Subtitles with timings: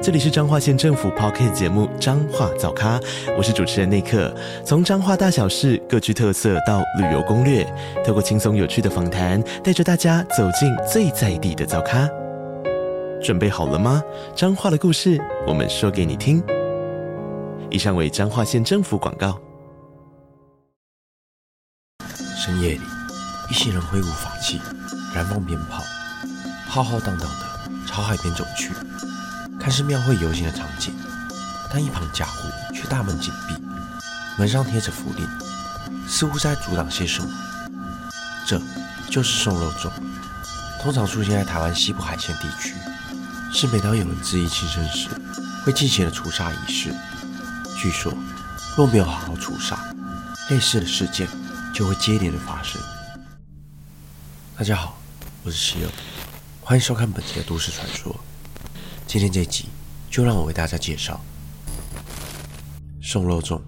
[0.00, 3.00] 这里是彰化县政府 p o c k t 节目《彰化早咖》，
[3.36, 4.32] 我是主持人内克。
[4.64, 7.66] 从彰化大小事各具特色到旅游攻略，
[8.06, 12.08] 透过轻松有趣的访谈，带着大家走进最在地的早咖。
[13.20, 14.00] 准备好了吗？
[14.36, 16.40] 彰化的故事，我们说给你听。
[17.68, 19.36] 以上为彰化县政府广告。
[22.36, 22.80] 深夜里，
[23.50, 24.60] 一行人挥舞法器，
[25.12, 25.82] 燃放鞭炮，
[26.68, 28.70] 浩浩荡荡的朝海边走去。
[29.60, 30.94] 看似庙会游行的场景，
[31.70, 33.54] 但一旁家户却大门紧闭，
[34.38, 35.28] 门上贴着符令，
[36.08, 37.28] 似乎在阻挡些什么。
[38.46, 38.60] 这
[39.10, 39.90] 就是送肉粽，
[40.80, 42.74] 通常出现在台湾西部海线地区，
[43.52, 45.08] 是每当有人自缢轻生时
[45.64, 46.94] 会进行的除煞仪式。
[47.76, 48.12] 据说，
[48.76, 49.76] 若没有好好除煞，
[50.50, 51.28] 类似的事件
[51.74, 52.80] 就会接连的发生。
[54.56, 54.98] 大家好，
[55.42, 55.90] 我是希尔，
[56.62, 58.18] 欢迎收看本期的都市传说。
[59.08, 59.64] 今天这集
[60.10, 61.18] 就让我为大家介绍
[63.00, 63.58] 送肉粽。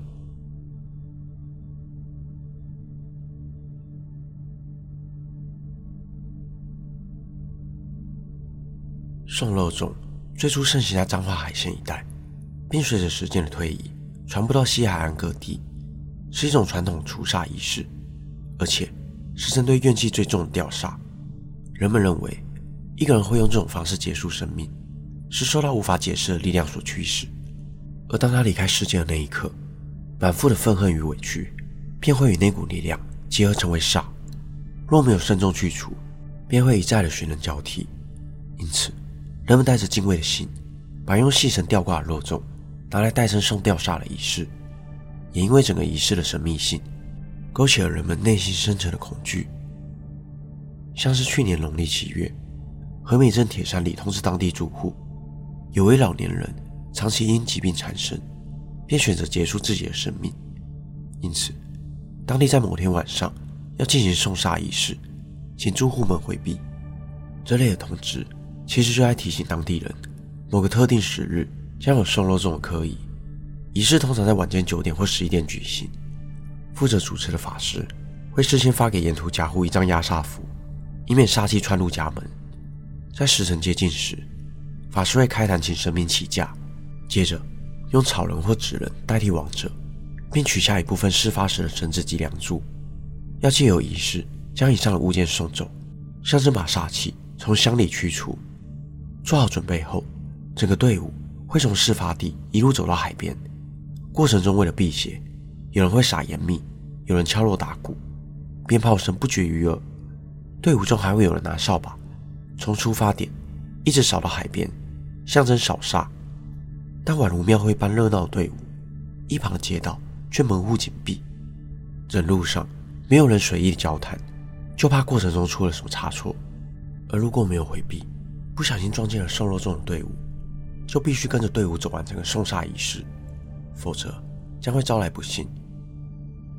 [9.27, 9.91] 送肉粽
[10.37, 12.05] 最初盛行在彰化海鲜一带，
[12.69, 13.91] 并随着时间的推移
[14.27, 15.59] 传播到西海岸各地，
[16.31, 17.87] 是一种传统除煞仪式，
[18.59, 18.93] 而且
[19.35, 20.95] 是针对怨气最重的吊煞。
[21.73, 22.45] 人们认为，
[22.97, 24.71] 一个人会用这种方式结束生命。
[25.31, 27.27] 是受到无法解释的力量所驱使，
[28.09, 29.51] 而当他离开世界的那一刻，
[30.19, 31.53] 满腹的愤恨与委屈
[32.01, 34.05] 便会与那股力量结合成为煞。
[34.89, 35.93] 若没有慎重去除，
[36.49, 37.87] 便会一再的寻人交替。
[38.59, 38.93] 因此，
[39.47, 40.49] 人们带着敬畏的心，
[41.07, 42.43] 把用细绳吊挂的肉粽
[42.91, 44.47] 拿来代称送吊煞的仪式。
[45.33, 46.81] 也因为整个仪式的神秘性，
[47.53, 49.47] 勾起了人们内心深沉的恐惧。
[50.97, 52.31] 像是去年农历七月，
[53.05, 54.93] 和美镇铁山里通知当地住户。
[55.73, 56.53] 有位老年人
[56.93, 58.21] 长期因疾病缠身，
[58.87, 60.33] 便选择结束自己的生命。
[61.21, 61.53] 因此，
[62.27, 63.33] 当地在某天晚上
[63.77, 64.97] 要进行送煞仪式，
[65.57, 66.59] 请住户们回避。
[67.45, 68.27] 这类的通知
[68.67, 69.95] 其实就在提醒当地人，
[70.51, 71.49] 某个特定时日
[71.79, 72.99] 将有送肉粽的可以。
[73.73, 75.89] 仪式通常在晚间九点或十一点举行。
[76.75, 77.87] 负责主持的法师
[78.33, 80.43] 会事先发给沿途家户一张压煞符，
[81.07, 82.25] 以免煞气窜入家门。
[83.15, 84.19] 在时辰接近时。
[84.91, 86.53] 法师会开坛请神明起驾，
[87.09, 87.41] 接着
[87.91, 89.71] 用草人或纸人代替王者，
[90.33, 92.61] 并取下一部分事发时的绳子及梁柱，
[93.41, 95.71] 要借由仪式将以上的物件送走，
[96.25, 98.37] 象征把煞气从乡里驱除。
[99.23, 100.03] 做好准备后，
[100.57, 101.13] 整个队伍
[101.47, 103.37] 会从事发地一路走到海边。
[104.13, 105.23] 过程中为了辟邪，
[105.71, 106.61] 有人会撒盐蜜，
[107.05, 107.97] 有人敲锣打鼓，
[108.67, 109.79] 鞭炮声不绝于耳。
[110.61, 111.97] 队伍中还会有人拿扫把，
[112.59, 113.31] 从出发点
[113.85, 114.69] 一直扫到海边。
[115.31, 116.09] 象征扫煞，
[117.05, 118.55] 但宛如庙会般热闹的队伍，
[119.29, 119.97] 一旁的街道
[120.29, 121.23] 却门户紧闭。
[122.09, 122.69] 人路上
[123.09, 124.19] 没有人随意交谈，
[124.77, 126.35] 就怕过程中出了什么差错。
[127.11, 128.05] 而如果没有回避，
[128.57, 130.11] 不小心撞进了送肉粽的队伍，
[130.85, 133.05] 就必须跟着队伍走完整个送煞仪式，
[133.73, 134.13] 否则
[134.61, 135.49] 将会招来不幸。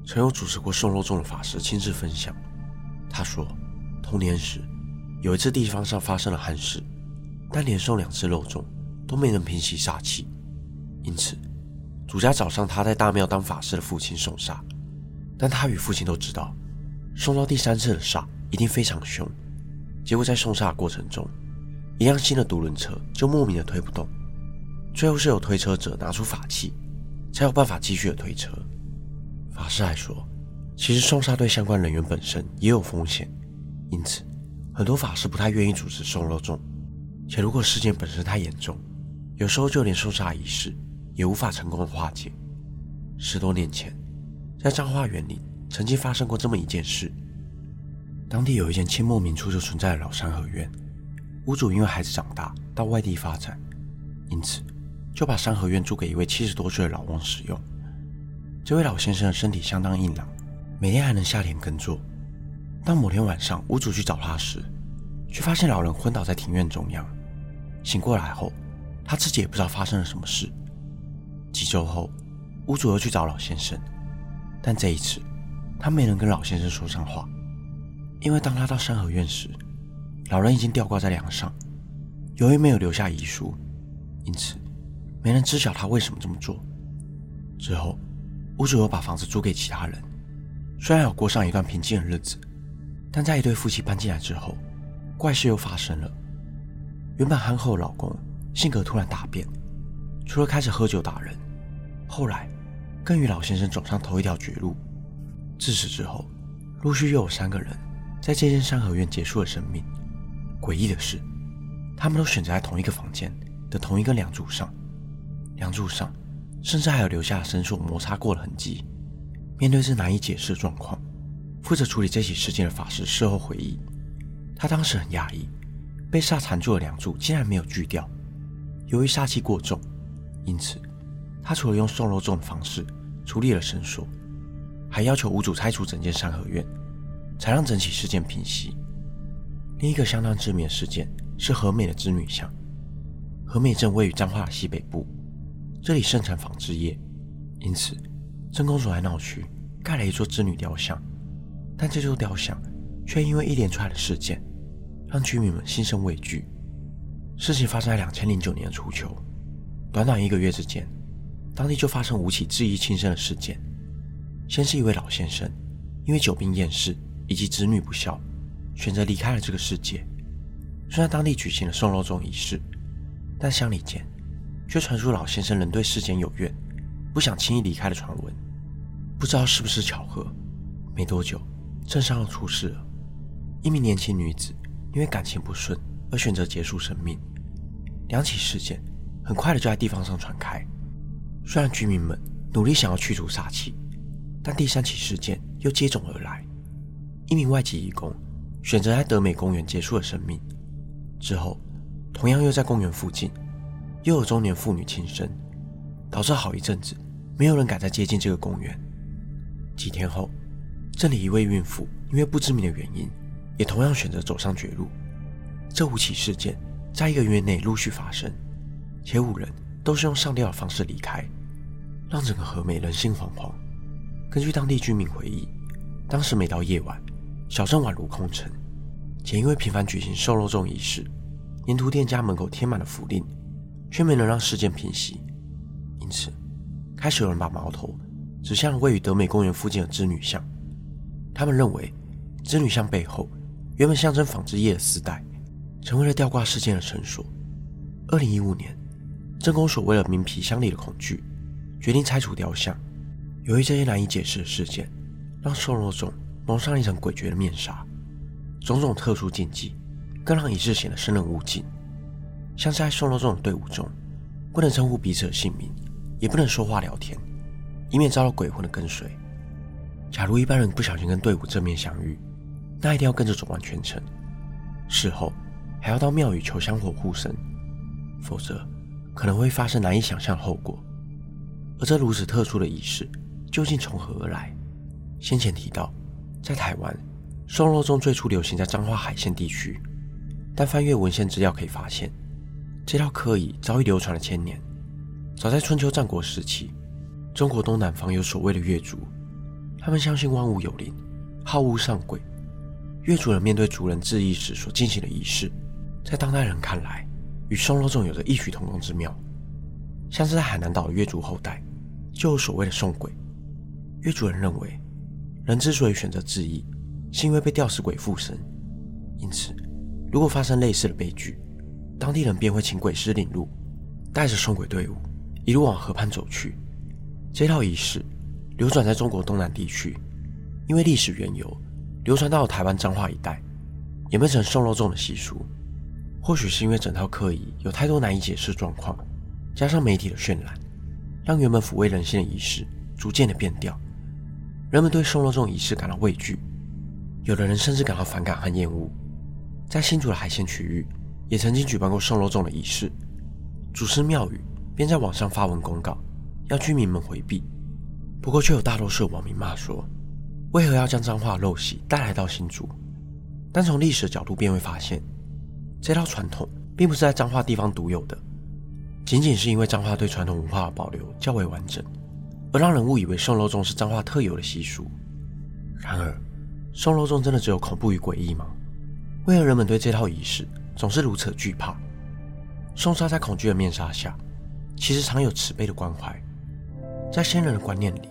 [0.06, 2.34] 曾有主持过送肉粽的法师亲自分享，
[3.10, 3.46] 他说，
[4.02, 4.62] 童年时
[5.22, 6.82] 有一次地方上发生了憾事。
[7.52, 8.64] 但连送两次肉粽
[9.08, 10.28] 都没能平息煞气，
[11.04, 11.38] 因此
[12.08, 14.60] 主家找上他在大庙当法师的父亲送煞。
[15.38, 16.56] 但他与父亲都知道，
[17.16, 19.28] 送到第三次的煞一定非常凶。
[20.06, 21.28] 结果在送煞过程中，
[21.98, 24.08] 一辆新的独轮车就莫名的推不动，
[24.94, 26.74] 最后是有推车者拿出法器，
[27.34, 28.52] 才有办法继续的推车。
[29.52, 30.28] 法师还说，
[30.78, 33.30] 其实送煞对相关人员本身也有风险，
[33.90, 34.24] 因此
[34.74, 36.60] 很多法师不太愿意主持送肉粽。
[37.32, 38.78] 且如果事件本身太严重，
[39.38, 40.76] 有时候就连送煞仪式
[41.16, 42.30] 也无法成功的化解。
[43.18, 43.98] 十多年前，
[44.60, 45.40] 在彰化园林
[45.70, 47.10] 曾经发生过这么一件事。
[48.28, 50.70] 当地有一间清末明初就存在的老三合院，
[51.46, 53.58] 屋主因为孩子长大到外地发展，
[54.30, 54.62] 因此
[55.16, 57.58] 就把三合院租给一位七十多岁的老翁使用。
[58.66, 60.28] 这位老先生的身体相当硬朗，
[60.82, 61.98] 每天还能下田耕作。
[62.84, 64.62] 当某天晚上屋主去找他时，
[65.30, 67.08] 却发现老人昏倒在庭院中央。
[67.84, 68.52] 醒过来后，
[69.04, 70.52] 他自己也不知道发生了什么事。
[71.52, 72.10] 几周后，
[72.68, 73.78] 屋主又去找老先生，
[74.62, 75.22] 但这一次，
[75.80, 77.28] 他没能跟老先生说上话，
[78.22, 79.50] 因为当他到三合院时，
[80.30, 81.54] 老人已经吊挂在梁上，
[82.36, 83.54] 由于没有留下遗书，
[84.24, 84.56] 因此
[85.24, 86.64] 没人知晓他为什么这么做。
[87.60, 88.00] 之后，
[88.60, 90.02] 屋主又把房子租给其他人，
[90.80, 92.38] 虽然有过上一段平静的日子，
[93.12, 94.56] 但在一对夫妻搬进来之后，
[95.18, 96.12] 怪事又发生了。
[97.22, 98.12] 原本憨厚的老公
[98.56, 99.48] 性格突然大变，
[100.26, 101.36] 除了开始喝酒打人，
[102.08, 102.50] 后来
[103.04, 104.76] 更与老先生走上同一条绝路。
[105.60, 106.26] 自此之后，
[106.82, 107.78] 陆续又有三个人
[108.20, 109.84] 在这间三合院结束了生命。
[110.60, 111.22] 诡异的是，
[111.96, 113.32] 他们都选择在同一个房间
[113.70, 114.74] 的同一根梁柱上，
[115.58, 116.12] 梁柱上
[116.64, 118.84] 甚至还有留下绳索摩擦过的痕迹。
[119.60, 121.00] 面对这难以解释的状况，
[121.62, 123.80] 负责处理这起事件的法师事后回忆，
[124.56, 125.48] 他当时很讶异，
[126.12, 128.08] 被煞缠住的梁柱竟然没有锯掉。
[128.88, 129.80] 由于煞气过重，
[130.44, 130.80] 因此
[131.42, 132.86] 他除了用瘦肉粽的方式
[133.26, 134.06] 处理了绳索，
[134.90, 136.66] 还要求屋主拆除整间三合院，
[137.40, 138.76] 才让整起事件平息。
[139.80, 142.54] 另一个相当知名的事件是和美的织女像。
[143.46, 145.06] 和美镇位于彰化的西北部，
[145.82, 146.98] 这里盛产纺织业，
[147.60, 147.98] 因此
[148.52, 149.46] 真公所在闹区
[149.84, 151.02] 盖了一座织女雕像。
[151.78, 152.62] 但这座雕像
[153.06, 154.42] 却因为一连串的事件，
[155.12, 156.46] 让居民们心生畏惧。
[157.38, 159.14] 事情发生在两千零九年的初秋，
[159.92, 160.88] 短短一个月之间，
[161.54, 163.62] 当地就发生五起质疑轻生的事件。
[164.48, 165.52] 先是一位老先生，
[166.06, 166.96] 因为久病厌世
[167.28, 168.20] 以及子女不孝。
[168.74, 170.04] 选择离开了这个世界。
[170.90, 172.60] 虽然当地举行了送肉粽仪式，
[173.38, 174.04] 但乡里间
[174.68, 176.52] 却传出老先生仍对世间有怨，
[177.14, 178.34] 不想轻易离开的传闻。
[179.20, 180.26] 不知道是不是巧合，
[180.96, 181.40] 没多久，
[181.86, 182.88] 镇上又出事了。
[183.62, 184.54] 一名年轻女子
[184.94, 185.78] 因为感情不顺
[186.12, 187.20] 而选择结束生命。
[188.10, 188.82] 两起事件
[189.24, 190.66] 很快的就在地方上传开。
[191.46, 192.20] 虽然居民们
[192.54, 193.74] 努力想要驱除煞气，
[194.44, 196.46] 但第三起事件又接踵而来。
[197.28, 198.14] 一名外籍义工。
[198.64, 200.40] 选择在德美公园结束了生命
[201.20, 201.60] 之后，
[202.14, 203.32] 同样又在公园附近
[204.04, 205.28] 又有中年妇女轻生，
[206.12, 206.96] 导致好一阵子
[207.40, 208.80] 没有人敢再接近这个公园。
[209.76, 210.30] 几天后，
[210.92, 213.10] 这里一位孕妇因为不知名的原因，
[213.62, 214.88] 也同样选择走上绝路。
[215.70, 216.58] 这五起事件
[216.92, 218.34] 在一个月内陆续发生，
[219.04, 219.48] 且五人
[219.84, 221.24] 都是用上吊的方式离开，
[222.10, 223.52] 让整个和美人心惶惶。
[224.32, 225.48] 根据当地居民回忆，
[226.10, 227.00] 当时每到夜晚。
[227.50, 228.50] 小镇宛如空城，
[229.24, 231.06] 且因为频繁举行瘦肉粽仪式，
[231.68, 233.24] 沿途店家门口贴满了符令，
[233.92, 235.22] 却没能让事件平息。
[236.00, 236.32] 因此，
[236.98, 237.94] 开始有人把矛头
[238.42, 240.44] 指向了位于德美公园附近的织女像。
[241.34, 241.94] 他们认为，
[242.44, 243.30] 织女像背后
[243.78, 245.24] 原本象征纺织业的丝带，
[245.82, 247.26] 成为了吊挂事件的绳索。
[248.08, 248.78] 二零一五年，
[249.40, 251.24] 镇公所为了民皮箱里的恐惧，
[251.80, 252.78] 决定拆除雕像。
[253.44, 254.90] 由于这些难以解释的事件，
[255.42, 256.12] 让瘦肉粽。
[256.48, 257.86] 蒙上了一层诡谲的面纱，
[258.62, 259.76] 种种特殊禁忌，
[260.26, 261.64] 更让仪式显得生人勿近。
[262.58, 263.88] 像是在送肉粽的队伍中，
[264.52, 265.72] 不能称呼彼此的姓名，
[266.20, 267.16] 也不能说话聊天，
[267.92, 269.08] 以免遭到鬼魂的跟随。
[270.10, 272.20] 假如一般人不小心跟队伍正面相遇，
[272.82, 274.02] 那一定要跟着走完全程，
[274.90, 275.32] 事后
[275.80, 277.36] 还要到庙宇求香火护身，
[278.22, 278.66] 否则
[279.14, 280.78] 可能会发生难以想象的后果。
[281.80, 283.10] 而这如此特殊的仪式，
[283.52, 284.56] 究竟从何而来？
[285.20, 285.94] 先前提到。
[286.44, 286.98] 在台湾，
[287.46, 289.80] 瘦肉粽最初流行在彰化海线地区，
[290.56, 292.12] 但翻阅文献资料可以发现，
[292.84, 294.60] 这道科仪早已流传了千年。
[295.36, 296.72] 早在春秋战国时期，
[297.36, 298.98] 中国东南方有所谓的越族，
[299.78, 300.92] 他们相信万物有灵，
[301.46, 302.20] 好恶上鬼。
[303.04, 305.52] 越族人面对族人自缢时所进行的仪式，
[306.04, 307.08] 在当代人看来，
[307.50, 309.14] 与瘦肉粽有着异曲同工之妙。
[310.10, 311.64] 像是在海南岛的越族后代，
[312.14, 313.12] 就有所谓的送鬼。
[314.02, 314.78] 越族人认为。
[315.44, 316.64] 人之所以选择自缢，
[317.12, 318.38] 是因为被吊死鬼附身。
[319.18, 319.56] 因此，
[320.12, 321.40] 如果发生类似的悲剧，
[322.00, 323.50] 当地人便会请鬼师领路，
[324.14, 324.96] 带着送鬼队伍
[325.44, 326.56] 一路往河畔走去。
[327.34, 328.06] 这套仪式
[328.58, 329.98] 流转在中国东南地区，
[330.68, 331.62] 因为历史缘由，
[332.04, 333.42] 流传到台湾彰化一带，
[334.10, 335.46] 演变成送肉粽的习俗。
[336.22, 338.98] 或许是因为整套课仪有太多难以解释状况，
[339.56, 340.54] 加上媒体的渲染，
[341.26, 342.66] 让原本抚慰人心的仪式
[342.98, 343.78] 逐渐的变调。
[344.70, 346.40] 人们对送肉粽仪式感到畏惧，
[347.24, 348.90] 有的人甚至感到反感和厌恶。
[349.68, 350.86] 在新竹的海鲜区域，
[351.28, 352.92] 也曾经举办过送肉粽的仪式，
[353.74, 354.40] 祖师庙宇
[354.76, 355.98] 便在网上发文公告，
[356.50, 357.44] 要居民们回避。
[358.22, 359.84] 不过，却有大多数网民骂说
[360.52, 362.68] ：“为何要将脏话陋习带来到新竹？”
[363.54, 365.02] 但从历史的角度，便会发现，
[365.82, 368.18] 这套传统并不是在脏话地方独有的，
[369.06, 371.84] 仅仅是因为脏话对传统文化的保留较为完整。
[372.54, 374.86] 而让人误以为送肉粽是彰化特有的习俗。
[375.78, 376.14] 然而，
[376.74, 378.46] 送肉粽真的只有恐怖与诡异吗？
[379.26, 381.76] 为何人们对这套仪式总是如此惧怕？
[382.76, 384.18] 送杀在恐惧的面纱下，
[384.78, 386.14] 其实常有慈悲的关怀。
[387.12, 388.02] 在先人的观念里，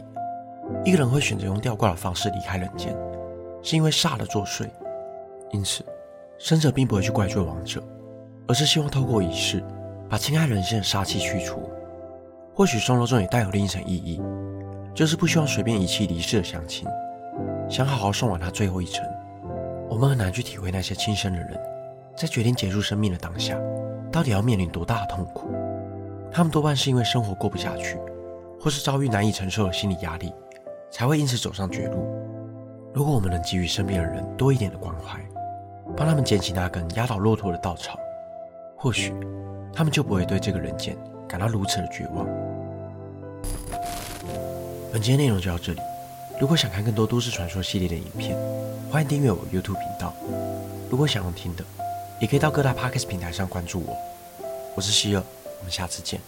[0.85, 2.97] 一个人会选择用吊挂的方式离开人间，
[3.63, 4.69] 是因为煞了作祟。
[5.53, 5.85] 因此，
[6.39, 7.83] 生者并不会去怪罪亡者，
[8.47, 9.63] 而是希望透过仪式，
[10.09, 11.71] 把侵害人心的杀气去除。
[12.55, 14.23] 或许送肉粽也带有另一层意义，
[14.95, 16.87] 就是不希望随便遗弃离世的乡亲，
[17.69, 19.05] 想好好送完他最后一程。
[19.89, 21.61] 我们很难去体会那些轻生的人，
[22.17, 23.59] 在决定结束生命的当下，
[24.13, 25.51] 到底要面临多大的痛苦。
[26.31, 27.99] 他们多半是因为生活过不下去，
[28.61, 30.33] 或是遭遇难以承受的心理压力，
[30.91, 32.05] 才会因此走上绝路。
[32.93, 35.21] 如果我们能给予身边的人多一点的关怀，
[35.97, 37.99] 帮他们捡起那根压倒骆驼的稻草，
[38.77, 39.15] 或许
[39.73, 40.97] 他们就不会对这个人间
[41.29, 42.27] 感到如此的绝望。
[44.93, 45.81] 本期内容就到这里。
[46.41, 48.37] 如果想看更多都市传说系列的影片，
[48.91, 50.13] 欢迎订阅我 YouTube 频道。
[50.91, 51.63] 如果想要听的，
[52.19, 53.97] 也可以到各大 Podcast 平台上关注我。
[54.75, 55.23] 我是希尔，
[55.59, 56.21] 我们下次见。